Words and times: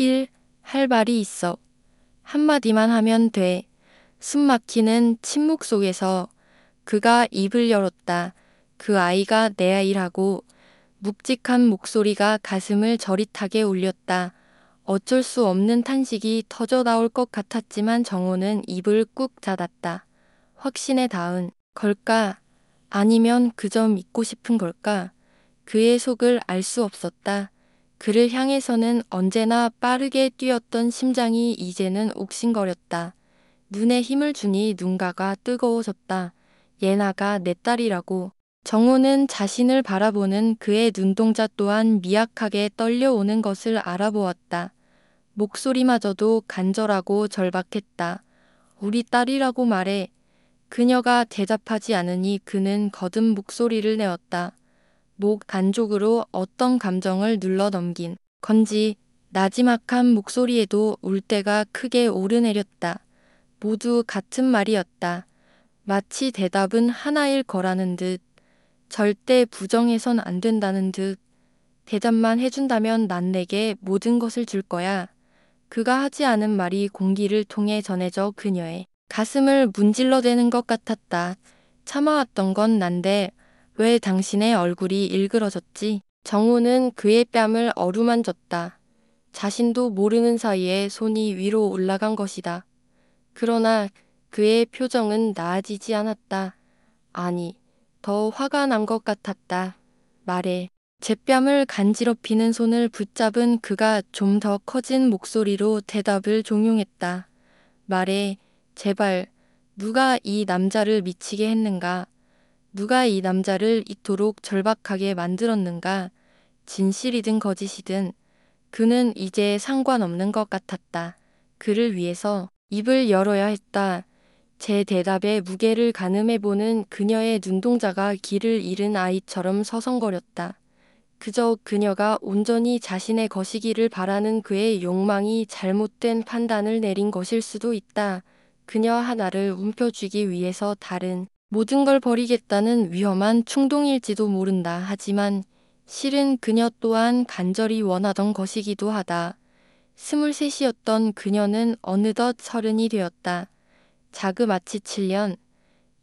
1. 0.00 0.28
할 0.62 0.88
말이 0.88 1.20
있어. 1.20 1.58
한마디만 2.22 2.88
하면 2.88 3.30
돼. 3.30 3.66
숨 4.18 4.40
막히는 4.40 5.18
침묵 5.20 5.62
속에서 5.62 6.30
그가 6.84 7.28
입을 7.30 7.68
열었다. 7.68 8.32
그 8.78 8.98
아이가 8.98 9.50
내 9.50 9.74
아이라고 9.74 10.42
묵직한 11.00 11.66
목소리가 11.66 12.38
가슴을 12.42 12.96
저릿하게 12.96 13.60
울렸다. 13.60 14.32
어쩔 14.84 15.22
수 15.22 15.46
없는 15.46 15.82
탄식이 15.82 16.44
터져 16.48 16.82
나올 16.82 17.10
것 17.10 17.30
같았지만 17.30 18.02
정호는 18.02 18.62
입을 18.66 19.04
꾹 19.12 19.38
닫았다. 19.42 20.06
확신에 20.54 21.08
닿은 21.08 21.50
걸까? 21.74 22.40
아니면 22.88 23.52
그저 23.54 23.86
믿고 23.86 24.22
싶은 24.22 24.56
걸까? 24.56 25.12
그의 25.66 25.98
속을 25.98 26.40
알 26.46 26.62
수 26.62 26.84
없었다. 26.84 27.50
그를 28.00 28.32
향해서는 28.32 29.02
언제나 29.10 29.68
빠르게 29.78 30.30
뛰었던 30.30 30.90
심장이 30.90 31.52
이제는 31.52 32.10
옥신거렸다. 32.14 33.14
눈에 33.68 34.00
힘을 34.00 34.32
주니 34.32 34.74
눈가가 34.80 35.36
뜨거워졌다. 35.44 36.32
예나가 36.80 37.36
내 37.36 37.54
딸이라고. 37.62 38.32
정호는 38.64 39.28
자신을 39.28 39.82
바라보는 39.82 40.56
그의 40.58 40.92
눈동자 40.92 41.46
또한 41.58 42.00
미약하게 42.00 42.70
떨려오는 42.74 43.42
것을 43.42 43.76
알아보았다. 43.76 44.72
목소리마저도 45.34 46.44
간절하고 46.48 47.28
절박했다. 47.28 48.22
우리 48.80 49.02
딸이라고 49.02 49.66
말해. 49.66 50.08
그녀가 50.70 51.24
대답하지 51.24 51.94
않으니 51.94 52.40
그는 52.44 52.88
거듭 52.92 53.24
목소리를 53.24 53.98
내었다. 53.98 54.54
목 55.20 55.54
안쪽으로 55.54 56.24
어떤 56.32 56.78
감정을 56.78 57.40
눌러 57.40 57.68
넘긴 57.68 58.16
건지 58.40 58.96
나지막한 59.28 60.14
목소리에도 60.14 60.96
울때가 61.02 61.66
크게 61.72 62.06
오르내렸다. 62.06 63.00
모두 63.60 64.02
같은 64.06 64.46
말이었다. 64.46 65.26
마치 65.82 66.32
대답은 66.32 66.88
하나일 66.88 67.42
거라는 67.42 67.96
듯 67.96 68.22
절대 68.88 69.44
부정해선 69.44 70.20
안 70.20 70.40
된다는 70.40 70.90
듯 70.90 71.18
대답만 71.84 72.40
해준다면 72.40 73.06
난 73.06 73.30
내게 73.30 73.76
모든 73.80 74.18
것을 74.18 74.46
줄 74.46 74.62
거야. 74.62 75.06
그가 75.68 76.00
하지 76.00 76.24
않은 76.24 76.48
말이 76.48 76.88
공기를 76.88 77.44
통해 77.44 77.82
전해져 77.82 78.32
그녀의 78.36 78.86
가슴을 79.10 79.70
문질러대는 79.76 80.48
것 80.48 80.66
같았다. 80.66 81.34
참아왔던 81.84 82.54
건 82.54 82.78
난데 82.78 83.32
왜 83.80 83.98
당신의 83.98 84.54
얼굴이 84.56 85.06
일그러졌지? 85.06 86.02
정우는 86.22 86.92
그의 86.96 87.24
뺨을 87.24 87.72
어루만졌다. 87.74 88.78
자신도 89.32 89.88
모르는 89.88 90.36
사이에 90.36 90.90
손이 90.90 91.34
위로 91.36 91.66
올라간 91.70 92.14
것이다. 92.14 92.66
그러나 93.32 93.88
그의 94.28 94.66
표정은 94.66 95.32
나아지지 95.34 95.94
않았다. 95.94 96.58
아니, 97.14 97.56
더 98.02 98.28
화가 98.28 98.66
난 98.66 98.84
것 98.84 99.02
같았다. 99.02 99.78
말해. 100.24 100.68
제 101.00 101.14
뺨을 101.14 101.64
간지럽히는 101.64 102.52
손을 102.52 102.90
붙잡은 102.90 103.60
그가 103.60 104.02
좀 104.12 104.40
더 104.40 104.58
커진 104.58 105.08
목소리로 105.08 105.80
대답을 105.86 106.42
종용했다. 106.42 107.30
말해. 107.86 108.36
제발, 108.74 109.28
누가 109.74 110.18
이 110.22 110.44
남자를 110.46 111.00
미치게 111.00 111.48
했는가? 111.48 112.06
누가 112.72 113.04
이 113.04 113.20
남자를 113.20 113.82
이토록 113.88 114.44
절박하게 114.44 115.14
만들었는가? 115.14 116.10
진실이든 116.66 117.40
거짓이든 117.40 118.12
그는 118.70 119.12
이제 119.16 119.58
상관없는 119.58 120.30
것 120.30 120.48
같았다. 120.48 121.16
그를 121.58 121.96
위해서 121.96 122.48
입을 122.70 123.10
열어야 123.10 123.46
했다. 123.46 124.06
제 124.60 124.84
대답에 124.84 125.40
무게를 125.40 125.90
가늠해보는 125.90 126.84
그녀의 126.88 127.40
눈동자가 127.44 128.14
길을 128.14 128.62
잃은 128.62 128.94
아이처럼 128.94 129.64
서성거렸다. 129.64 130.56
그저 131.18 131.58
그녀가 131.64 132.18
온전히 132.22 132.78
자신의 132.78 133.28
것이기를 133.28 133.88
바라는 133.88 134.42
그의 134.42 134.82
욕망이 134.82 135.44
잘못된 135.46 136.22
판단을 136.22 136.80
내린 136.80 137.10
것일 137.10 137.42
수도 137.42 137.74
있다. 137.74 138.22
그녀 138.64 138.94
하나를 138.94 139.50
움켜쥐기 139.58 140.30
위해서 140.30 140.76
다른 140.78 141.26
모든 141.52 141.84
걸 141.84 141.98
버리겠다는 141.98 142.92
위험한 142.92 143.44
충동일지도 143.44 144.28
모른다. 144.28 144.80
하지만 144.86 145.42
실은 145.84 146.38
그녀 146.38 146.70
또한 146.78 147.26
간절히 147.26 147.82
원하던 147.82 148.32
것이기도 148.32 148.90
하다. 148.90 149.36
스물셋이었던 149.96 151.12
그녀는 151.14 151.74
어느덧 151.82 152.36
서른이 152.38 152.88
되었다. 152.88 153.50
자그마치 154.12 154.78
7년. 154.78 155.36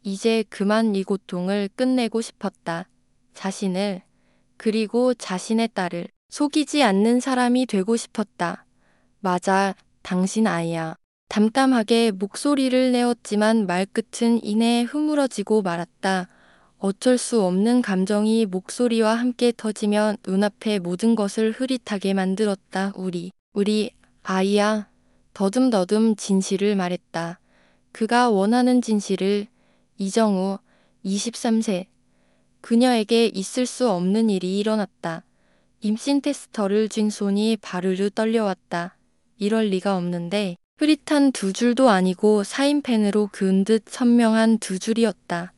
이제 0.02 0.44
그만 0.50 0.94
이 0.94 1.02
고통을 1.02 1.70
끝내고 1.74 2.20
싶었다. 2.20 2.86
자신을, 3.32 4.02
그리고 4.58 5.14
자신의 5.14 5.70
딸을 5.72 6.08
속이지 6.28 6.82
않는 6.82 7.20
사람이 7.20 7.64
되고 7.64 7.96
싶었다. 7.96 8.66
맞아, 9.20 9.74
당신 10.02 10.46
아이야. 10.46 10.96
담담하게 11.28 12.12
목소리를 12.12 12.92
내었지만 12.92 13.66
말끝은 13.66 14.42
이내 14.42 14.82
흐물어지고 14.82 15.62
말았다. 15.62 16.28
어쩔 16.78 17.18
수 17.18 17.42
없는 17.42 17.82
감정이 17.82 18.46
목소리와 18.46 19.14
함께 19.14 19.52
터지며 19.54 20.16
눈앞의 20.26 20.78
모든 20.78 21.14
것을 21.14 21.52
흐릿하게 21.52 22.14
만들었다. 22.14 22.92
우리, 22.96 23.32
우리 23.52 23.90
아이야. 24.22 24.88
더듬더듬 25.34 26.16
진실을 26.16 26.76
말했다. 26.76 27.40
그가 27.92 28.30
원하는 28.30 28.80
진실을 28.80 29.46
이정우 29.98 30.58
23세 31.04 31.86
그녀에게 32.60 33.26
있을 33.26 33.66
수 33.66 33.90
없는 33.90 34.30
일이 34.30 34.58
일어났다. 34.58 35.24
임신 35.80 36.20
테스터를 36.22 36.88
쥔 36.88 37.10
손이 37.10 37.58
바르르 37.60 38.10
떨려왔다. 38.10 38.96
이럴 39.38 39.66
리가 39.66 39.96
없는데 39.96 40.56
흐릿한 40.78 41.32
두 41.32 41.52
줄도 41.52 41.90
아니고 41.90 42.44
사인펜으로 42.44 43.30
그은 43.32 43.64
듯 43.64 43.82
선명한 43.88 44.58
두 44.58 44.78
줄이었다. 44.78 45.52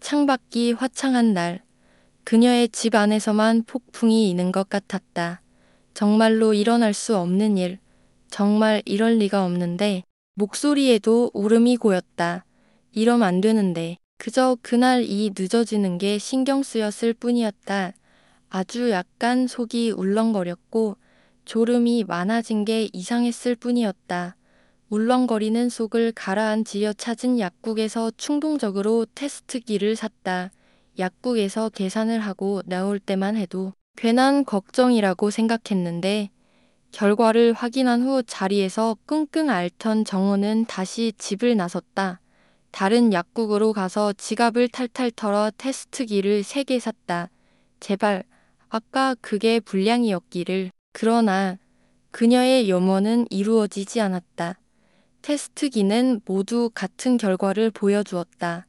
창밖이 0.00 0.72
화창한 0.72 1.34
날, 1.34 1.62
그녀의 2.24 2.70
집 2.70 2.94
안에서만 2.94 3.64
폭풍이 3.64 4.30
이는 4.30 4.50
것 4.50 4.70
같았다. 4.70 5.42
정말로 5.92 6.54
일어날 6.54 6.94
수 6.94 7.18
없는 7.18 7.58
일, 7.58 7.80
정말 8.30 8.80
이럴 8.86 9.18
리가 9.18 9.44
없는데, 9.44 10.04
목소리에도 10.36 11.30
울음이 11.34 11.76
고였다. 11.76 12.46
이러면 12.92 13.28
안 13.28 13.42
되는데, 13.42 13.98
그저 14.16 14.56
그날 14.62 15.04
이 15.04 15.32
늦어지는 15.36 15.98
게 15.98 16.16
신경 16.16 16.62
쓰였을 16.62 17.12
뿐이었다. 17.12 17.92
아주 18.48 18.90
약간 18.90 19.46
속이 19.46 19.90
울렁거렸고, 19.90 20.96
졸음이 21.44 22.04
많아진 22.04 22.64
게 22.64 22.88
이상했을 22.94 23.54
뿐이었다. 23.54 24.36
울렁거리는 24.92 25.70
속을 25.70 26.12
가라앉히려 26.14 26.92
찾은 26.92 27.38
약국에서 27.38 28.12
충동적으로 28.18 29.06
테스트기를 29.14 29.96
샀다. 29.96 30.50
약국에서 30.98 31.70
계산을 31.70 32.20
하고 32.20 32.60
나올 32.66 32.98
때만 32.98 33.36
해도 33.36 33.72
괜한 33.96 34.44
걱정이라고 34.44 35.30
생각했는데 35.30 36.28
결과를 36.90 37.54
확인한 37.54 38.02
후 38.02 38.22
자리에서 38.22 38.98
끙끙 39.06 39.48
앓던 39.48 40.04
정호는 40.04 40.66
다시 40.66 41.14
집을 41.16 41.56
나섰다. 41.56 42.20
다른 42.70 43.14
약국으로 43.14 43.72
가서 43.72 44.12
지갑을 44.12 44.68
탈탈 44.68 45.10
털어 45.12 45.52
테스트기를 45.56 46.42
세 46.42 46.64
개 46.64 46.78
샀다. 46.78 47.30
제발 47.80 48.24
아까 48.68 49.16
그게 49.22 49.58
불량이었기를. 49.58 50.70
그러나 50.92 51.56
그녀의 52.10 52.68
염원은 52.68 53.28
이루어지지 53.30 54.02
않았다. 54.02 54.58
테스트기는 55.22 56.22
모두 56.24 56.70
같은 56.74 57.16
결과를 57.16 57.70
보여주었다. 57.70 58.66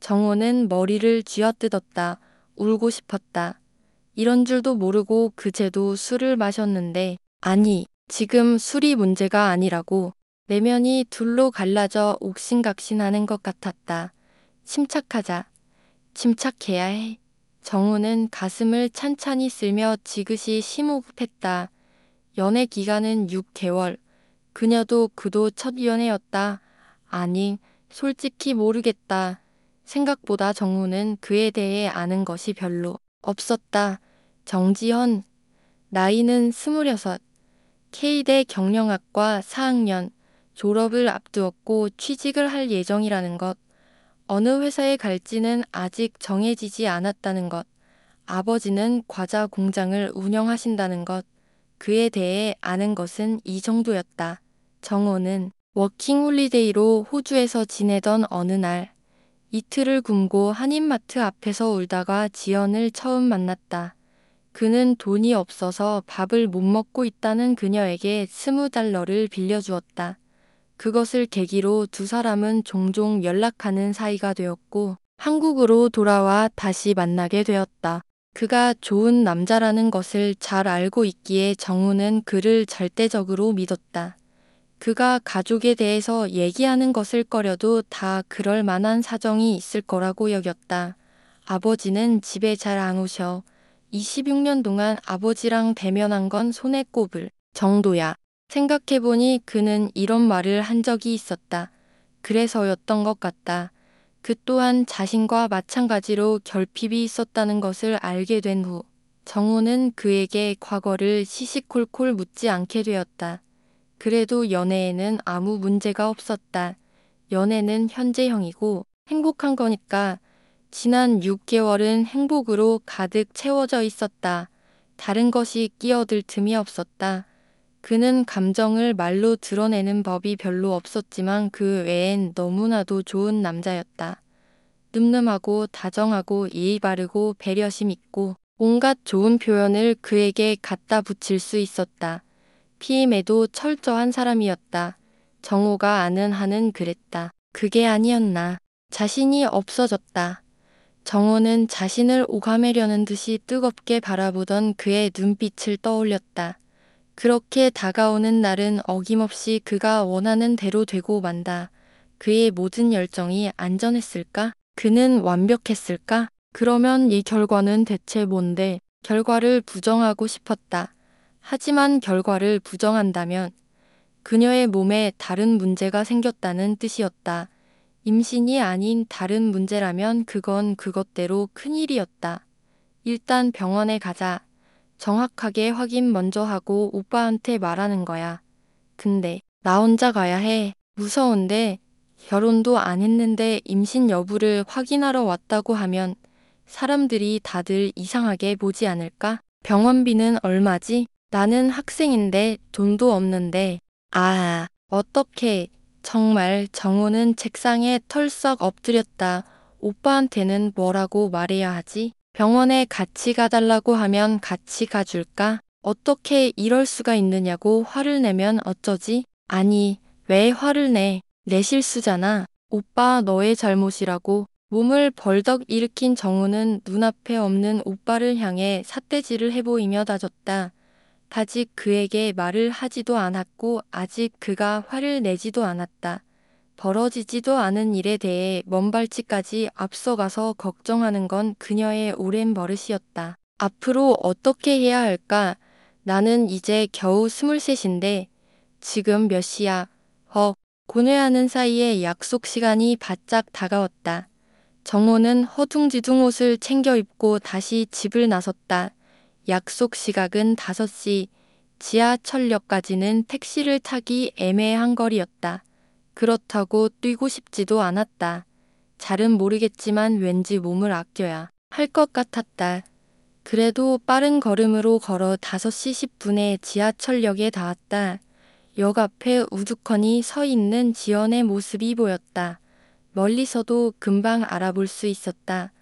정호는 0.00 0.68
머리를 0.68 1.22
쥐어뜯었다. 1.22 2.18
울고 2.56 2.88
싶었다. 2.88 3.60
이런 4.14 4.44
줄도 4.44 4.76
모르고 4.76 5.32
그제도 5.36 5.94
술을 5.94 6.36
마셨는데 6.36 7.18
아니 7.42 7.86
지금 8.08 8.58
술이 8.58 8.96
문제가 8.96 9.48
아니라고 9.50 10.14
내면이 10.46 11.04
둘로 11.10 11.50
갈라져 11.50 12.16
옥신각신하는 12.20 13.26
것 13.26 13.42
같았다. 13.42 14.12
침착하자. 14.64 15.48
침착해야 16.14 16.84
해. 16.86 17.18
정우는 17.62 18.30
가슴을 18.30 18.90
찬찬히 18.90 19.48
쓸며 19.48 19.96
지그시 20.02 20.60
심호흡했다. 20.62 21.70
연애 22.38 22.64
기간은 22.64 23.28
6개월. 23.28 23.98
그녀도 24.60 25.08
그도 25.14 25.48
첫 25.48 25.82
연애였다. 25.82 26.60
아니, 27.08 27.58
솔직히 27.88 28.52
모르겠다. 28.52 29.40
생각보다 29.86 30.52
정우는 30.52 31.16
그에 31.22 31.50
대해 31.50 31.88
아는 31.88 32.26
것이 32.26 32.52
별로 32.52 32.98
없었다. 33.22 34.00
정지현, 34.44 35.22
나이는 35.88 36.50
스물여섯. 36.52 37.22
K대 37.90 38.44
경영학과 38.44 39.40
4학년 39.40 40.10
졸업을 40.52 41.08
앞두었고 41.08 41.88
취직을 41.96 42.48
할 42.48 42.70
예정이라는 42.70 43.38
것. 43.38 43.56
어느 44.26 44.60
회사에 44.60 44.98
갈지는 44.98 45.62
아직 45.72 46.20
정해지지 46.20 46.86
않았다는 46.86 47.48
것. 47.48 47.66
아버지는 48.26 49.04
과자 49.08 49.46
공장을 49.46 50.12
운영하신다는 50.14 51.06
것. 51.06 51.24
그에 51.78 52.10
대해 52.10 52.54
아는 52.60 52.94
것은 52.94 53.40
이 53.44 53.62
정도였다. 53.62 54.42
정호는 54.80 55.52
워킹 55.74 56.24
홀리데이로 56.24 57.06
호주에서 57.10 57.64
지내던 57.64 58.24
어느 58.30 58.52
날 58.52 58.92
이틀을 59.52 60.00
굶고 60.02 60.52
한인마트 60.52 61.20
앞에서 61.20 61.70
울다가 61.70 62.28
지연을 62.28 62.90
처음 62.90 63.24
만났다. 63.24 63.94
그는 64.52 64.96
돈이 64.96 65.34
없어서 65.34 66.02
밥을 66.06 66.48
못 66.48 66.60
먹고 66.60 67.04
있다는 67.04 67.54
그녀에게 67.54 68.26
스무 68.28 68.68
달러를 68.68 69.28
빌려주었다. 69.28 70.18
그것을 70.76 71.26
계기로 71.26 71.86
두 71.90 72.06
사람은 72.06 72.64
종종 72.64 73.22
연락하는 73.22 73.92
사이가 73.92 74.34
되었고 74.34 74.96
한국으로 75.18 75.88
돌아와 75.90 76.48
다시 76.54 76.94
만나게 76.94 77.42
되었다. 77.42 78.02
그가 78.32 78.74
좋은 78.80 79.22
남자라는 79.24 79.90
것을 79.90 80.34
잘 80.36 80.66
알고 80.68 81.04
있기에 81.04 81.54
정우는 81.56 82.22
그를 82.24 82.64
절대적으로 82.64 83.52
믿었다. 83.52 84.16
그가 84.80 85.20
가족에 85.22 85.74
대해서 85.74 86.30
얘기하는 86.30 86.94
것을 86.94 87.22
꺼려도 87.22 87.82
다 87.82 88.22
그럴 88.28 88.62
만한 88.62 89.02
사정이 89.02 89.54
있을 89.54 89.82
거라고 89.82 90.32
여겼다. 90.32 90.96
아버지는 91.44 92.22
집에 92.22 92.56
잘 92.56 92.78
안 92.78 92.98
오셔. 92.98 93.42
26년 93.92 94.62
동안 94.62 94.96
아버지랑 95.04 95.74
대면한 95.74 96.30
건 96.30 96.50
손에 96.50 96.86
꼽을 96.90 97.30
정도야. 97.52 98.14
생각해보니 98.48 99.42
그는 99.44 99.90
이런 99.92 100.22
말을 100.22 100.62
한 100.62 100.82
적이 100.82 101.12
있었다. 101.12 101.70
그래서였던 102.22 103.04
것 103.04 103.20
같다. 103.20 103.72
그 104.22 104.34
또한 104.46 104.86
자신과 104.86 105.48
마찬가지로 105.48 106.40
결핍이 106.42 107.04
있었다는 107.04 107.60
것을 107.60 107.96
알게 107.96 108.40
된 108.40 108.64
후, 108.64 108.82
정호는 109.26 109.92
그에게 109.94 110.56
과거를 110.58 111.26
시시콜콜 111.26 112.14
묻지 112.14 112.48
않게 112.48 112.82
되었다. 112.82 113.42
그래도 114.00 114.50
연애에는 114.50 115.18
아무 115.26 115.58
문제가 115.58 116.08
없었다. 116.08 116.74
연애는 117.32 117.88
현재형이고 117.90 118.86
행복한 119.08 119.56
거니까 119.56 120.18
지난 120.70 121.20
6개월은 121.20 122.06
행복으로 122.06 122.80
가득 122.86 123.34
채워져 123.34 123.82
있었다. 123.82 124.48
다른 124.96 125.30
것이 125.30 125.68
끼어들 125.78 126.22
틈이 126.22 126.56
없었다. 126.56 127.26
그는 127.82 128.24
감정을 128.24 128.94
말로 128.94 129.36
드러내는 129.36 130.02
법이 130.02 130.36
별로 130.36 130.72
없었지만 130.72 131.50
그 131.50 131.82
외엔 131.84 132.32
너무나도 132.34 133.02
좋은 133.02 133.42
남자였다. 133.42 134.22
늠름하고 134.94 135.66
다정하고 135.66 136.48
예의 136.54 136.78
바르고 136.78 137.36
배려심 137.38 137.90
있고 137.90 138.36
온갖 138.56 138.96
좋은 139.04 139.36
표현을 139.36 139.96
그에게 140.00 140.56
갖다 140.62 141.02
붙일 141.02 141.38
수 141.38 141.58
있었다. 141.58 142.22
피임에도 142.80 143.46
철저한 143.46 144.10
사람이었다. 144.10 144.98
정호가 145.42 146.00
아는 146.00 146.32
한은 146.32 146.72
그랬다. 146.72 147.30
그게 147.52 147.86
아니었나. 147.86 148.58
자신이 148.90 149.44
없어졌다. 149.44 150.42
정호는 151.04 151.68
자신을 151.68 152.24
오가매려는 152.26 153.04
듯이 153.04 153.38
뜨겁게 153.46 154.00
바라보던 154.00 154.74
그의 154.74 155.12
눈빛을 155.16 155.76
떠올렸다. 155.76 156.58
그렇게 157.14 157.70
다가오는 157.70 158.40
날은 158.40 158.80
어김없이 158.86 159.60
그가 159.64 160.04
원하는 160.04 160.56
대로 160.56 160.84
되고 160.84 161.20
만다. 161.20 161.70
그의 162.18 162.50
모든 162.50 162.92
열정이 162.92 163.52
안전했을까? 163.56 164.52
그는 164.74 165.20
완벽했을까? 165.20 166.28
그러면 166.52 167.10
이 167.12 167.22
결과는 167.22 167.84
대체 167.84 168.24
뭔데? 168.24 168.80
결과를 169.02 169.60
부정하고 169.60 170.26
싶었다. 170.26 170.94
하지만 171.40 172.00
결과를 172.00 172.60
부정한다면 172.60 173.50
그녀의 174.22 174.66
몸에 174.66 175.12
다른 175.16 175.58
문제가 175.58 176.04
생겼다는 176.04 176.76
뜻이었다. 176.76 177.48
임신이 178.04 178.60
아닌 178.60 179.04
다른 179.08 179.50
문제라면 179.50 180.24
그건 180.24 180.76
그것대로 180.76 181.48
큰일이었다. 181.52 182.46
일단 183.04 183.50
병원에 183.52 183.98
가자. 183.98 184.44
정확하게 184.98 185.70
확인 185.70 186.12
먼저 186.12 186.42
하고 186.42 186.90
오빠한테 186.92 187.58
말하는 187.58 188.04
거야. 188.04 188.40
근데 188.96 189.40
나 189.62 189.80
혼자 189.80 190.12
가야 190.12 190.36
해. 190.36 190.74
무서운데 190.94 191.78
결혼도 192.26 192.78
안 192.78 193.00
했는데 193.00 193.60
임신 193.64 194.10
여부를 194.10 194.64
확인하러 194.68 195.22
왔다고 195.22 195.74
하면 195.74 196.14
사람들이 196.66 197.40
다들 197.42 197.92
이상하게 197.96 198.56
보지 198.56 198.86
않을까? 198.86 199.40
병원비는 199.62 200.38
얼마지? 200.42 201.06
나는 201.32 201.70
학생인데 201.70 202.58
돈도 202.72 203.12
없는데. 203.12 203.78
아, 204.10 204.66
어떻게. 204.88 205.68
정말 206.02 206.66
정우는 206.72 207.36
책상에 207.36 208.00
털썩 208.08 208.62
엎드렸다. 208.62 209.44
오빠한테는 209.78 210.72
뭐라고 210.74 211.30
말해야 211.30 211.72
하지? 211.72 212.14
병원에 212.32 212.84
같이 212.88 213.32
가달라고 213.32 213.94
하면 213.94 214.40
같이 214.40 214.86
가줄까? 214.86 215.60
어떻게 215.82 216.52
이럴 216.56 216.84
수가 216.84 217.14
있느냐고 217.14 217.84
화를 217.84 218.22
내면 218.22 218.58
어쩌지? 218.64 219.24
아니, 219.46 220.00
왜 220.26 220.50
화를 220.50 220.92
내? 220.92 221.20
내 221.44 221.62
실수잖아. 221.62 222.46
오빠 222.70 223.20
너의 223.20 223.54
잘못이라고. 223.54 224.46
몸을 224.70 225.12
벌떡 225.12 225.62
일으킨 225.68 226.16
정우는 226.16 226.80
눈앞에 226.84 227.36
없는 227.36 227.82
오빠를 227.84 228.38
향해 228.38 228.82
삿대질을 228.84 229.52
해보이며 229.52 230.04
다졌다. 230.04 230.72
아직 231.32 231.70
그에게 231.76 232.32
말을 232.34 232.70
하지도 232.70 233.16
않았고 233.16 233.82
아직 233.92 234.32
그가 234.40 234.84
화를 234.88 235.22
내지도 235.22 235.64
않았다. 235.64 236.24
벌어지지도 236.76 237.56
않은 237.56 237.94
일에 237.94 238.16
대해 238.16 238.64
먼발치까지 238.66 239.70
앞서가서 239.74 240.54
걱정하는 240.54 241.28
건 241.28 241.54
그녀의 241.58 242.14
오랜 242.16 242.52
버릇이었다. 242.52 243.36
앞으로 243.58 244.16
어떻게 244.22 244.80
해야 244.80 245.00
할까? 245.00 245.56
나는 246.02 246.48
이제 246.48 246.88
겨우 246.90 247.28
스물셋인데 247.28 248.26
지금 248.80 249.28
몇 249.28 249.40
시야? 249.42 249.88
헉, 250.34 250.56
고뇌하는 250.88 251.46
사이에 251.46 252.02
약속 252.02 252.44
시간이 252.44 252.96
바짝 252.96 253.52
다가왔다. 253.52 254.28
정호는 254.82 255.44
허둥지둥 255.44 256.24
옷을 256.24 256.58
챙겨 256.58 256.96
입고 256.96 257.38
다시 257.38 257.86
집을 257.90 258.28
나섰다. 258.28 258.90
약속 259.48 259.94
시각은 259.94 260.56
5시. 260.56 261.28
지하철역까지는 261.78 263.24
택시를 263.24 263.78
타기 263.80 264.32
애매한 264.36 264.94
거리였다. 264.94 265.64
그렇다고 266.14 266.90
뛰고 266.90 267.28
싶지도 267.28 267.80
않았다. 267.80 268.44
잘은 268.98 269.32
모르겠지만 269.32 270.18
왠지 270.18 270.58
몸을 270.58 270.92
아껴야 270.92 271.50
할 271.70 271.86
것 271.86 272.12
같았다. 272.12 272.82
그래도 273.42 273.98
빠른 274.04 274.40
걸음으로 274.40 274.98
걸어 274.98 275.36
5시 275.36 276.08
10분에 276.18 276.60
지하철역에 276.60 277.48
닿았다. 277.50 278.18
역 278.78 278.98
앞에 278.98 279.46
우두커니 279.50 280.22
서 280.22 280.44
있는 280.44 280.92
지연의 280.92 281.44
모습이 281.44 281.94
보였다. 281.94 282.60
멀리서도 283.12 283.94
금방 283.98 284.44
알아볼 284.46 284.86
수 284.86 285.06
있었다. 285.06 285.72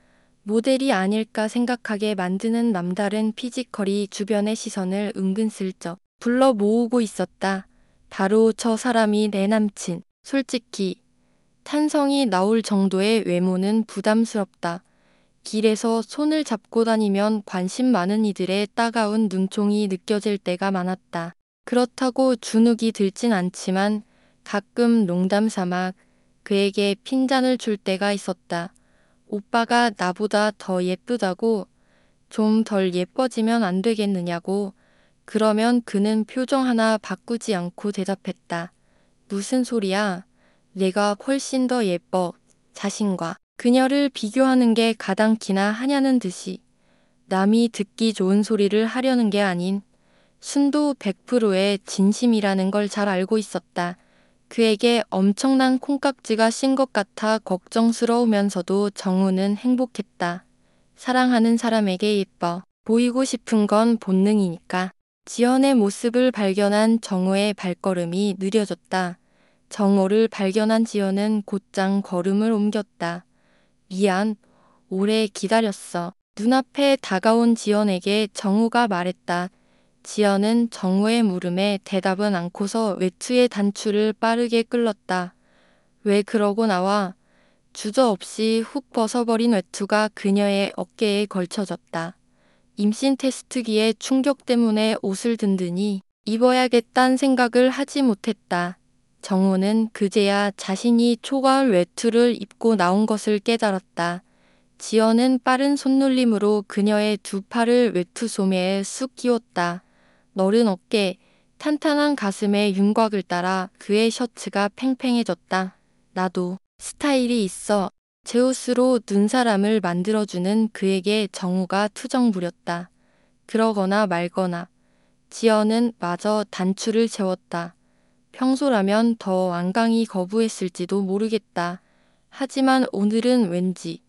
모델이 0.43 0.93
아닐까 0.93 1.49
생각하게 1.49 2.15
만드는 2.15 2.73
남다른 2.73 3.33
피지컬이 3.33 4.09
주변의 4.09 4.57
시선을 4.57 5.13
은근슬쩍 5.17 5.99
불러 6.21 6.53
모으고 6.53 7.01
있었다. 7.01 7.67
바로 8.11 8.53
저 8.53 8.77
사람이 8.77 9.31
내 9.31 9.47
남친. 9.47 10.03
솔직히 10.23 11.03
탄성이 11.65 12.27
나올 12.27 12.63
정도의 12.63 13.25
외모는 13.27 13.85
부담스럽다. 13.85 14.83
길에서 15.45 16.03
손을 16.03 16.45
잡고 16.45 16.85
다니면 16.85 17.43
관심 17.45 17.87
많은 17.87 18.25
이들의 18.25 18.69
따가운 18.75 19.29
눈총이 19.31 19.89
느껴질 19.89 20.39
때가 20.39 20.71
많았다. 20.71 21.35
그렇다고 21.65 22.37
주눅이 22.37 22.93
들진 22.93 23.33
않지만 23.33 24.03
가끔 24.45 25.05
농담 25.07 25.49
삼아 25.49 25.93
그에게 26.43 26.97
핀잔을 27.05 27.59
줄 27.59 27.77
때가 27.77 28.13
있었다. 28.13 28.73
오빠가 29.29 29.91
나보다 29.97 30.53
더 30.59 30.83
예쁘다고 30.83 31.67
좀 32.31 32.65
덜 32.65 32.95
예뻐지면 32.95 33.63
안 33.65 33.83
되겠느냐고 33.83 34.75
그러면 35.25 35.83
그는 35.83 36.25
표정 36.25 36.67
하나 36.67 36.99
바꾸지 36.99 37.55
않고 37.55 37.93
대답했다. 37.93 38.73
무슨 39.29 39.65
소리야? 39.65 40.25
내가 40.73 41.17
훨씬 41.27 41.67
더 41.67 41.85
예뻐. 41.85 42.33
자신과 42.73 43.37
그녀를 43.57 44.09
비교하는 44.09 44.73
게 44.75 44.95
가당키나 44.97 45.71
하냐는 45.73 46.19
듯이 46.19 46.61
남이 47.27 47.71
듣기 47.73 48.15
좋은 48.15 48.43
소리를 48.43 48.87
하려는 48.87 49.31
게 49.31 49.43
아닌 49.43 49.83
순도 50.41 50.95
100%의 50.95 51.81
진심이라는 51.85 52.71
걸 52.71 52.89
잘 52.89 53.09
알고 53.09 53.37
있었다. 53.39 53.97
그에게 54.49 55.03
엄청난 55.11 55.79
콩깍지가 55.79 56.51
씌인 56.51 56.75
것 56.75 56.93
같아 56.93 57.39
걱정스러우면서도 57.39 58.91
정우는 58.91 59.57
행복했다. 59.57 60.45
사랑하는 60.97 61.57
사람에게 61.57 62.19
예뻐 62.19 62.63
보이고 62.85 63.25
싶은 63.25 63.67
건 63.67 63.99
본능이니까. 63.99 64.91
지연의 65.27 65.75
모습을 65.75 66.33
발견한 66.33 67.03
정우의 67.03 67.53
발걸음이 67.55 68.37
느려졌다. 68.39 69.19
정호를 69.69 70.29
발견한 70.29 70.87
지연은 70.87 71.43
곧장 71.45 72.01
걸음을 72.01 72.51
옮겼다. 72.51 73.27
미안, 73.91 74.37
오래 74.89 75.27
기다렸어. 75.27 76.15
눈앞에 76.41 76.97
다가온 77.03 77.55
지연에게 77.55 78.29
정우가 78.33 78.89
말했다. 78.89 79.51
지연은 80.11 80.71
정우의 80.71 81.23
물음에 81.23 81.81
대답은 81.85 82.35
않고서 82.35 82.97
외투의 82.99 83.51
단추를 83.51 84.15
빠르게 84.15 84.63
끌렀다. 84.63 85.35
왜 86.03 86.23
그러고 86.23 86.67
나와? 86.67 87.15
주저없이 87.75 88.65
훅 88.67 88.91
벗어버린 88.91 89.53
외투가 89.53 90.09
그녀의 90.15 90.73
어깨에 90.77 91.27
걸쳐졌다. 91.27 92.17
임신 92.77 93.19
테스트기의 93.19 93.97
충격 93.99 94.47
때문에 94.47 94.97
옷을 95.03 95.37
든든히 95.37 96.01
입어야겠단 96.25 97.19
생각을 97.19 97.69
하지 97.69 98.01
못했다. 98.01 98.79
정우는 99.21 99.91
그제야 99.93 100.51
자신이 100.57 101.19
초가을 101.21 101.71
외투를 101.71 102.35
입고 102.41 102.77
나온 102.77 103.05
것을 103.05 103.41
깨달았다. 103.41 104.23
지연은 104.79 105.41
빠른 105.45 105.77
손놀림으로 105.77 106.65
그녀의 106.67 107.19
두 107.19 107.43
팔을 107.43 107.93
외투 107.95 108.27
소매에 108.27 108.83
쑥 108.85 109.15
끼웠다. 109.15 109.83
너른 110.39 110.69
어깨, 110.69 111.17
탄탄한 111.59 112.15
가슴의 112.15 112.77
윤곽을 112.77 113.23
따라 113.23 113.71
그의 113.77 114.09
셔츠가 114.09 114.71
팽팽해졌다. 114.77 115.77
나도 116.13 116.59
스타일이 116.79 117.43
있어. 117.43 117.91
제 118.23 118.39
옷으로 118.39 119.01
눈사람을 119.11 119.81
만들어주는 119.81 120.69
그에게 120.73 121.27
정우가 121.33 121.89
투정 121.89 122.31
부렸다. 122.31 122.89
그러거나 123.47 124.07
말거나 124.07 124.69
지연은 125.29 125.95
마저 125.99 126.45
단추를 126.51 127.09
채웠다. 127.09 127.75
평소라면 128.31 129.17
더 129.19 129.47
완강히 129.47 130.05
거부했을지도 130.07 131.03
모르겠다. 131.03 131.83
하지만 132.29 132.87
오늘은 132.93 133.51
왠지 133.51 134.03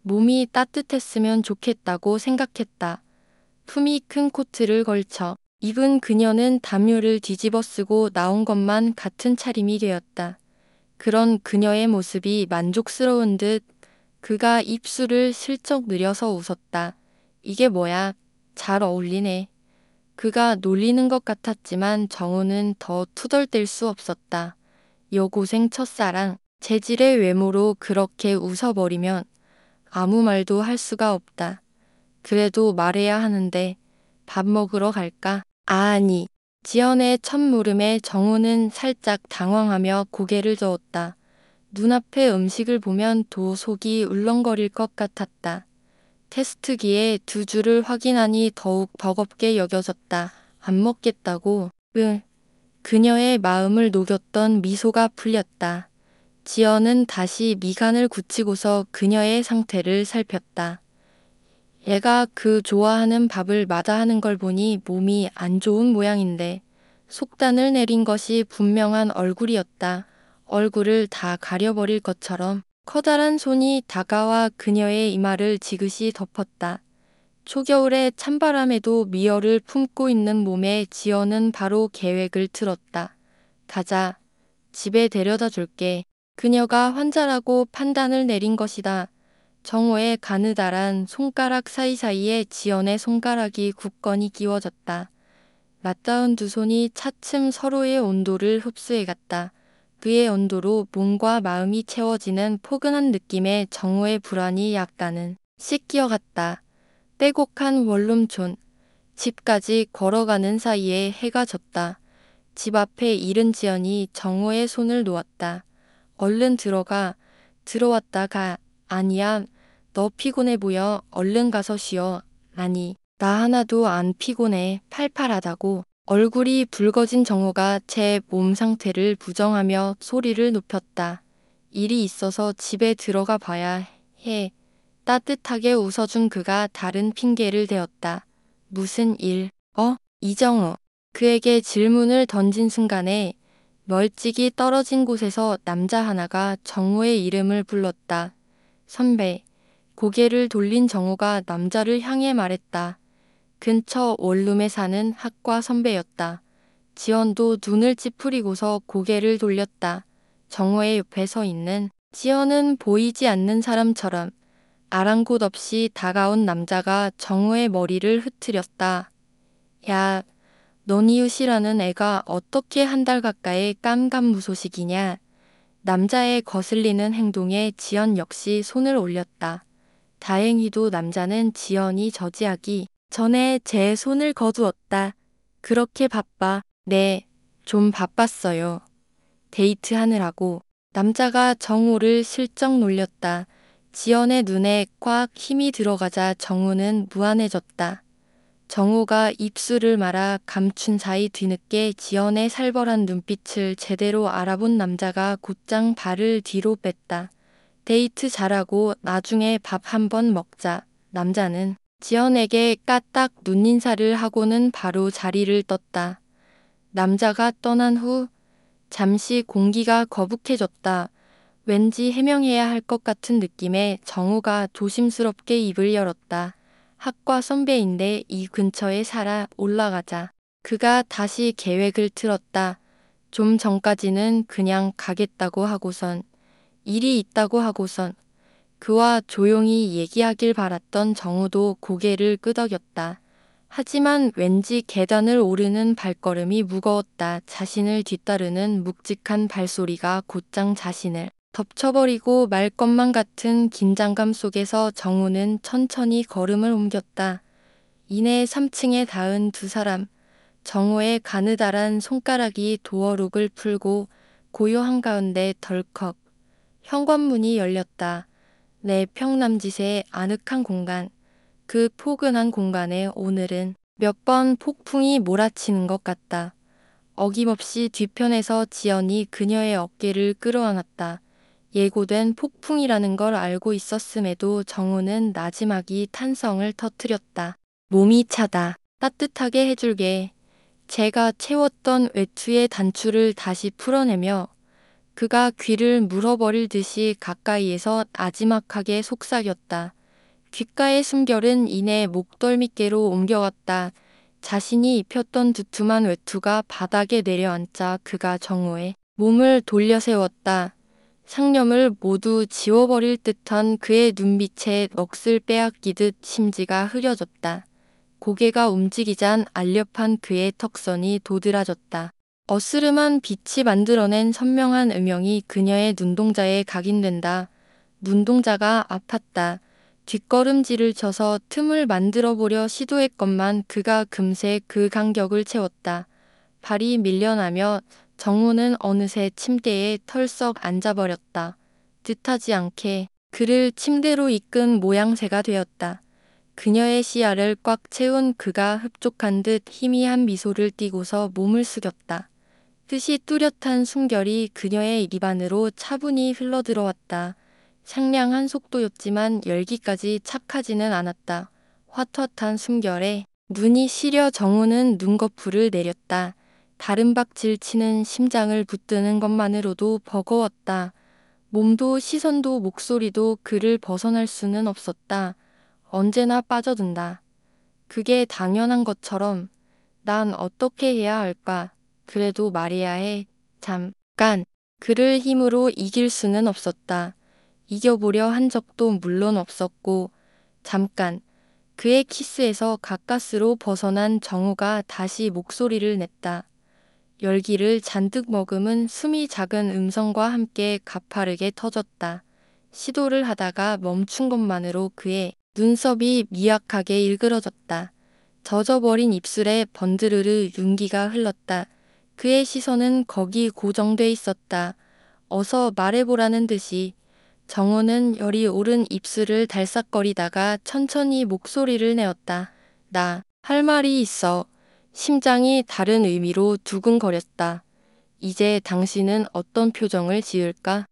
몸이 0.00 0.46
따뜻했으면 0.50 1.42
좋겠다고 1.42 2.16
생각했다. 2.16 3.02
품이 3.66 4.00
큰 4.08 4.30
코트를 4.30 4.82
걸쳐 4.82 5.36
입은 5.60 6.00
그녀는 6.00 6.60
담요를 6.60 7.18
뒤집어 7.18 7.62
쓰고 7.62 8.10
나온 8.10 8.44
것만 8.44 8.94
같은 8.94 9.36
차림이 9.36 9.78
되었다. 9.78 10.38
그런 10.98 11.38
그녀의 11.40 11.86
모습이 11.86 12.46
만족스러운 12.50 13.38
듯 13.38 13.64
그가 14.20 14.60
입술을 14.60 15.32
슬쩍 15.32 15.86
늘여서 15.88 16.32
웃었다. 16.32 16.94
이게 17.42 17.68
뭐야? 17.68 18.12
잘 18.54 18.82
어울리네. 18.82 19.48
그가 20.14 20.56
놀리는 20.56 21.08
것 21.08 21.24
같았지만 21.24 22.10
정우는 22.10 22.74
더 22.78 23.06
투덜댈 23.14 23.66
수 23.66 23.88
없었다. 23.88 24.56
여고생 25.14 25.70
첫사랑, 25.70 26.36
재질의 26.60 27.16
외모로 27.16 27.76
그렇게 27.78 28.34
웃어버리면 28.34 29.24
아무 29.90 30.22
말도 30.22 30.60
할 30.60 30.76
수가 30.76 31.14
없다. 31.14 31.62
그래도 32.20 32.74
말해야 32.74 33.22
하는데 33.22 33.76
밥 34.26 34.46
먹으러 34.46 34.90
갈까? 34.90 35.45
아니. 35.66 36.28
지연의 36.62 37.18
첫 37.22 37.38
물음에 37.38 37.98
정우는 37.98 38.70
살짝 38.70 39.20
당황하며 39.28 40.06
고개를 40.10 40.56
저었다. 40.56 41.16
눈앞의 41.72 42.32
음식을 42.32 42.78
보면 42.78 43.24
도 43.30 43.56
속이 43.56 44.04
울렁거릴 44.04 44.68
것 44.68 44.94
같았다. 44.94 45.66
테스트기에 46.30 47.18
두 47.26 47.44
줄을 47.44 47.82
확인하니 47.82 48.52
더욱 48.54 48.90
버겁게 48.96 49.56
여겨졌다. 49.56 50.32
안 50.60 50.82
먹겠다고. 50.82 51.70
응. 51.96 52.22
그녀의 52.82 53.38
마음을 53.38 53.90
녹였던 53.90 54.62
미소가 54.62 55.08
풀렸다. 55.16 55.88
지연은 56.44 57.06
다시 57.06 57.56
미간을 57.58 58.06
굳히고서 58.06 58.86
그녀의 58.92 59.42
상태를 59.42 60.04
살폈다. 60.04 60.80
얘가 61.88 62.26
그 62.34 62.62
좋아하는 62.62 63.28
밥을 63.28 63.66
마다하는 63.66 64.20
걸 64.20 64.36
보니 64.36 64.80
몸이 64.84 65.30
안 65.34 65.60
좋은 65.60 65.86
모양인데 65.86 66.60
속단을 67.06 67.74
내린 67.74 68.02
것이 68.02 68.44
분명한 68.48 69.12
얼굴이었다. 69.12 70.04
얼굴을 70.46 71.06
다 71.06 71.36
가려버릴 71.40 72.00
것처럼 72.00 72.62
커다란 72.86 73.38
손이 73.38 73.84
다가와 73.86 74.50
그녀의 74.56 75.14
이마를 75.14 75.60
지그시 75.60 76.10
덮었다. 76.12 76.80
초겨울의 77.44 78.14
찬바람에도 78.16 79.04
미열을 79.04 79.60
품고 79.60 80.10
있는 80.10 80.38
몸에 80.38 80.86
지연은 80.90 81.52
바로 81.52 81.88
계획을 81.92 82.48
틀었다. 82.48 83.14
가자. 83.68 84.18
집에 84.72 85.06
데려다 85.06 85.48
줄게. 85.48 86.02
그녀가 86.34 86.92
환자라고 86.92 87.66
판단을 87.70 88.26
내린 88.26 88.56
것이다. 88.56 89.08
정호의 89.66 90.16
가느다란 90.18 91.06
손가락 91.08 91.68
사이사이에 91.68 92.44
지연의 92.44 92.98
손가락이 92.98 93.72
굳건히 93.72 94.28
끼워졌다. 94.28 95.10
맞닿은 95.80 96.36
두 96.36 96.48
손이 96.48 96.90
차츰 96.94 97.50
서로의 97.50 97.98
온도를 97.98 98.60
흡수해갔다. 98.60 99.52
그의 99.98 100.28
온도로 100.28 100.86
몸과 100.92 101.40
마음이 101.40 101.82
채워지는 101.82 102.60
포근한 102.62 103.10
느낌에 103.10 103.66
정호의 103.68 104.20
불안이 104.20 104.72
약간은 104.72 105.36
씻기어갔다. 105.58 106.62
빼곡한 107.18 107.88
원룸촌. 107.88 108.54
집까지 109.16 109.88
걸어가는 109.92 110.60
사이에 110.60 111.10
해가 111.10 111.44
졌다. 111.44 111.98
집 112.54 112.76
앞에 112.76 113.14
이른 113.14 113.52
지연이 113.52 114.06
정호의 114.12 114.68
손을 114.68 115.02
놓았다. 115.02 115.64
얼른 116.18 116.56
들어가. 116.56 117.16
들어왔다가 117.64 118.58
아니야. 118.86 119.44
너 119.96 120.10
피곤해 120.14 120.58
보여. 120.58 121.00
얼른 121.10 121.50
가서 121.50 121.78
쉬어. 121.78 122.20
아니, 122.54 122.96
나 123.16 123.40
하나도 123.40 123.86
안 123.86 124.12
피곤해. 124.18 124.82
팔팔하다고. 124.90 125.84
얼굴이 126.04 126.66
붉어진 126.66 127.24
정호가 127.24 127.80
제 127.86 128.20
몸 128.28 128.54
상태를 128.54 129.16
부정하며 129.16 129.96
소리를 130.00 130.52
높였다. 130.52 131.22
일이 131.70 132.04
있어서 132.04 132.52
집에 132.52 132.92
들어가 132.92 133.38
봐야 133.38 133.86
해. 134.26 134.52
따뜻하게 135.04 135.72
웃어준 135.72 136.28
그가 136.28 136.68
다른 136.74 137.10
핑계를 137.10 137.66
대었다. 137.66 138.26
무슨 138.68 139.18
일? 139.18 139.48
어? 139.78 139.96
이정우. 140.20 140.76
그에게 141.14 141.62
질문을 141.62 142.26
던진 142.26 142.68
순간에 142.68 143.32
멀찍이 143.84 144.50
떨어진 144.56 145.06
곳에서 145.06 145.56
남자 145.64 146.02
하나가 146.02 146.54
정우의 146.64 147.24
이름을 147.24 147.64
불렀다. 147.64 148.34
선배. 148.86 149.45
고개를 149.96 150.48
돌린 150.48 150.88
정우가 150.88 151.42
남자를 151.46 152.00
향해 152.00 152.34
말했다. 152.34 152.98
근처 153.58 154.14
원룸에 154.18 154.68
사는 154.68 155.12
학과 155.12 155.60
선배였다. 155.60 156.42
지연도 156.94 157.58
눈을 157.66 157.96
찌푸리고서 157.96 158.82
고개를 158.86 159.38
돌렸다. 159.38 160.04
정호의 160.48 160.98
옆에 160.98 161.26
서 161.26 161.44
있는 161.44 161.90
지연은 162.12 162.76
보이지 162.76 163.26
않는 163.26 163.62
사람처럼 163.62 164.30
아랑곳 164.90 165.42
없이 165.42 165.90
다가온 165.94 166.44
남자가 166.44 167.10
정호의 167.18 167.68
머리를 167.70 168.20
흐트렸다. 168.20 169.10
야, 169.90 170.22
넌 170.84 171.10
이웃이라는 171.10 171.80
애가 171.80 172.22
어떻게 172.26 172.84
한 172.84 173.04
달 173.04 173.20
가까이 173.20 173.74
깜깜무소식이냐. 173.82 175.18
남자의 175.82 176.42
거슬리는 176.42 177.14
행동에 177.14 177.72
지연 177.76 178.18
역시 178.18 178.62
손을 178.62 178.96
올렸다. 178.96 179.65
다행히도 180.18 180.90
남자는 180.90 181.52
지연이 181.52 182.10
저지하기 182.10 182.88
전에 183.10 183.60
제 183.64 183.94
손을 183.94 184.32
거두었다. 184.32 185.14
그렇게 185.60 186.08
바빠. 186.08 186.62
네, 186.84 187.26
좀 187.64 187.90
바빴어요. 187.90 188.80
데이트 189.50 189.94
하느라고. 189.94 190.62
남자가 190.92 191.54
정우를 191.54 192.24
슬쩍 192.24 192.78
놀렸다. 192.78 193.46
지연의 193.92 194.42
눈에 194.42 194.86
꽉 195.00 195.30
힘이 195.34 195.72
들어가자 195.72 196.34
정우는 196.34 197.08
무안해졌다. 197.12 198.02
정우가 198.68 199.32
입술을 199.38 199.96
말아 199.96 200.38
감춘 200.44 200.98
사이 200.98 201.28
뒤늦게 201.28 201.92
지연의 201.94 202.48
살벌한 202.48 203.06
눈빛을 203.06 203.76
제대로 203.76 204.28
알아본 204.28 204.76
남자가 204.76 205.36
곧장 205.40 205.94
발을 205.94 206.42
뒤로 206.42 206.76
뺐다. 206.76 207.30
데이트 207.86 208.28
잘하고 208.28 208.94
나중에 209.00 209.58
밥 209.62 209.80
한번 209.84 210.34
먹자. 210.34 210.84
남자는 211.10 211.76
지연에게 212.00 212.78
까딱 212.84 213.30
눈인사를 213.44 214.12
하고는 214.16 214.72
바로 214.72 215.08
자리를 215.08 215.62
떴다. 215.62 216.20
남자가 216.90 217.52
떠난 217.62 217.96
후 217.96 218.26
잠시 218.90 219.44
공기가 219.46 220.04
거북해졌다. 220.04 221.10
왠지 221.66 222.10
해명해야 222.10 222.68
할 222.68 222.80
것 222.80 223.04
같은 223.04 223.38
느낌에 223.38 223.98
정우가 224.04 224.66
조심스럽게 224.72 225.56
입을 225.60 225.94
열었다. 225.94 226.56
학과 226.96 227.40
선배인데 227.40 228.24
이 228.26 228.48
근처에 228.48 229.04
살아 229.04 229.46
올라가자. 229.56 230.32
그가 230.64 231.04
다시 231.06 231.54
계획을 231.56 232.10
틀었다. 232.16 232.80
좀 233.30 233.58
전까지는 233.58 234.46
그냥 234.48 234.92
가겠다고 234.96 235.64
하고선 235.64 236.24
일이 236.86 237.18
있다고 237.18 237.58
하고선 237.58 238.14
그와 238.78 239.20
조용히 239.26 239.96
얘기하길 239.96 240.54
바랐던 240.54 241.16
정우도 241.16 241.78
고개를 241.80 242.36
끄덕였다. 242.36 243.20
하지만 243.66 244.30
왠지 244.36 244.82
계단을 244.86 245.38
오르는 245.38 245.96
발걸음이 245.96 246.62
무거웠다. 246.62 247.40
자신을 247.44 248.04
뒤따르는 248.04 248.84
묵직한 248.84 249.48
발소리가 249.48 250.22
곧장 250.28 250.76
자신을 250.76 251.30
덮쳐버리고 251.52 252.46
말 252.46 252.70
것만 252.70 253.10
같은 253.10 253.68
긴장감 253.68 254.32
속에서 254.32 254.92
정우는 254.92 255.58
천천히 255.62 256.22
걸음을 256.22 256.70
옮겼다. 256.70 257.42
이내 258.08 258.44
3층에 258.44 259.08
닿은 259.08 259.50
두 259.50 259.66
사람. 259.66 260.06
정우의 260.62 261.18
가느다란 261.24 261.98
손가락이 261.98 262.78
도어룩을 262.84 263.48
풀고 263.56 264.06
고요 264.52 264.82
한가운데 264.82 265.52
덜컥 265.60 266.25
현관문이 266.86 267.58
열렸다. 267.58 268.28
내 268.80 269.06
평남짓의 269.06 270.04
아늑한 270.10 270.62
공간. 270.62 271.08
그 271.66 271.88
포근한 271.96 272.52
공간에 272.52 273.10
오늘은 273.16 273.74
몇 273.96 274.16
번 274.24 274.56
폭풍이 274.56 275.18
몰아치는 275.18 275.88
것 275.88 276.04
같다. 276.04 276.54
어김없이 277.16 277.88
뒤편에서 277.92 278.66
지연이 278.66 279.26
그녀의 279.32 279.74
어깨를 279.74 280.34
끌어안았다. 280.34 281.20
예고된 281.74 282.34
폭풍이라는 282.34 283.16
걸 283.16 283.34
알고 283.34 283.72
있었음에도 283.72 284.62
정우는 284.62 285.32
나지막이 285.34 286.06
탄성을 286.12 286.72
터뜨렸다. 286.74 287.56
몸이 287.88 288.26
차다. 288.26 288.76
따뜻하게 289.00 289.66
해줄게. 289.70 290.30
제가 290.86 291.32
채웠던 291.32 292.10
외투의 292.14 292.68
단추를 292.68 293.32
다시 293.32 293.72
풀어내며 293.76 294.46
그가 295.16 295.50
귀를 295.58 296.02
물어버릴 296.02 296.68
듯이 296.68 297.16
가까이에서 297.18 298.04
나지막하게 298.12 299.00
속삭였다. 299.00 299.94
귓가의 300.50 301.02
숨결은 301.02 301.68
이내 301.68 302.06
목덜미께로 302.06 303.08
옮겨갔다. 303.08 303.92
자신이 304.42 304.98
입혔던 304.98 305.54
두툼한 305.54 306.04
외투가 306.04 306.62
바닥에 306.68 307.22
내려앉자 307.22 307.98
그가 308.02 308.36
정우의 308.36 308.94
몸을 309.14 309.62
돌려 309.64 310.00
세웠다. 310.00 310.74
상념을 311.24 311.96
모두 311.98 312.46
지워버릴 312.46 313.16
듯한 313.16 313.78
그의 313.78 314.12
눈빛에 314.14 314.88
넋을 314.94 315.40
빼앗기듯 315.40 316.16
심지가 316.20 316.84
흐려졌다. 316.84 317.64
고개가 318.18 318.68
움직이잔 318.68 319.46
알렵한 319.54 320.18
그의 320.20 320.52
턱선이 320.58 321.20
도드라졌다. 321.24 322.12
어스름한 322.48 323.22
빛이 323.22 323.64
만들어낸 323.64 324.30
선명한 324.30 324.92
음영이 324.92 325.42
그녀의 325.48 325.96
눈동자에 325.98 326.62
각인된다. 326.62 327.48
눈동자가 328.00 328.86
아팠다. 328.88 329.58
뒷걸음질을 330.04 330.94
쳐서 330.94 331.40
틈을 331.48 331.86
만들어 331.86 332.36
보려 332.36 332.68
시도했건만 332.68 333.64
그가 333.66 334.04
금세 334.04 334.60
그 334.68 334.88
간격을 334.88 335.44
채웠다. 335.44 336.06
발이 336.62 336.98
밀려나며 336.98 337.80
정우는 338.16 338.76
어느새 338.78 339.28
침대에 339.34 339.98
털썩 340.06 340.64
앉아버렸다. 340.64 341.56
뜻하지 342.04 342.54
않게 342.54 343.08
그를 343.32 343.72
침대로 343.72 344.28
이끈 344.30 344.78
모양새가 344.78 345.42
되었다. 345.42 346.00
그녀의 346.54 347.02
시야를 347.02 347.56
꽉 347.64 347.90
채운 347.90 348.34
그가 348.34 348.76
흡족한 348.76 349.42
듯 349.42 349.64
희미한 349.68 350.26
미소를 350.26 350.70
띠고서 350.70 351.32
몸을 351.34 351.64
숙였다. 351.64 352.28
뜻이 352.86 353.18
뚜렷한 353.18 353.84
숨결이 353.84 354.50
그녀의 354.54 355.08
입안으로 355.10 355.70
차분히 355.72 356.30
흘러들어왔다. 356.30 357.34
상냥한 357.82 358.46
속도였지만 358.46 359.40
열기까지 359.44 360.20
착하지는 360.22 360.92
않았다. 360.92 361.50
헛헛한 361.96 362.56
숨결에 362.56 363.26
눈이 363.48 363.88
시려 363.88 364.30
정우는 364.30 364.98
눈꺼풀을 365.00 365.70
내렸다. 365.72 366.36
다른 366.76 367.12
박질 367.12 367.58
치는 367.58 368.04
심장을 368.04 368.62
붙드는 368.62 369.18
것만으로도 369.18 370.02
버거웠다. 370.04 370.92
몸도 371.50 371.98
시선도 371.98 372.60
목소리도 372.60 373.38
그를 373.42 373.78
벗어날 373.78 374.28
수는 374.28 374.68
없었다. 374.68 375.34
언제나 375.88 376.40
빠져든다. 376.40 377.20
그게 377.88 378.24
당연한 378.26 378.84
것처럼 378.84 379.48
난 380.02 380.34
어떻게 380.34 380.94
해야 380.94 381.18
할까? 381.18 381.72
그래도 382.06 382.52
해. 382.94 383.26
잠깐. 383.60 384.44
그를 384.78 385.18
힘으로 385.18 385.70
이길 385.70 386.08
수는 386.10 386.46
없었다. 386.46 387.14
이겨보려 387.66 388.28
한 388.28 388.48
적도 388.48 388.92
물론 388.92 389.36
없었고, 389.36 390.10
잠깐. 390.62 391.20
그의 391.74 392.04
키스에서 392.04 392.78
가까스로 392.80 393.56
벗어난 393.56 394.20
정우가 394.20 394.84
다시 394.86 395.30
목소리를 395.30 395.98
냈다. 395.98 396.48
열기를 397.22 397.80
잔뜩 397.80 398.30
머금은 398.30 398.88
숨이 398.88 399.28
작은 399.28 399.70
음성과 399.70 400.28
함께 400.28 400.78
가파르게 400.84 401.52
터졌다. 401.54 402.22
시도를 402.72 403.24
하다가 403.24 403.78
멈춘 403.78 404.28
것만으로 404.28 404.92
그의 404.94 405.34
눈썹이 405.56 406.26
미약하게 406.28 407.02
일그러졌다. 407.04 407.92
젖어버린 408.44 409.12
입술에 409.12 409.64
번드르르 409.72 410.50
윤기가 410.56 411.08
흘렀다. 411.08 411.66
그의 412.16 412.44
시선은 412.44 413.04
거기 413.06 413.50
고정돼 413.50 414.10
있었다. 414.10 414.74
어서 415.28 415.72
말해보라는 415.76 416.46
듯이 416.46 416.94
정호는 417.46 418.18
열이 418.18 418.46
오른 418.46 418.84
입술을 418.90 419.46
달싹거리다가 419.46 420.58
천천히 420.64 421.24
목소리를 421.24 421.94
내었다. 421.94 422.50
나 422.88 423.22
할 423.46 423.62
말이 423.62 424.00
있어. 424.00 424.44
심장이 424.92 425.62
다른 425.68 426.04
의미로 426.04 426.56
두근거렸다. 426.64 427.62
이제 428.18 428.60
당신은 428.64 429.26
어떤 429.32 429.70
표정을 429.70 430.20
지을까? 430.20 430.86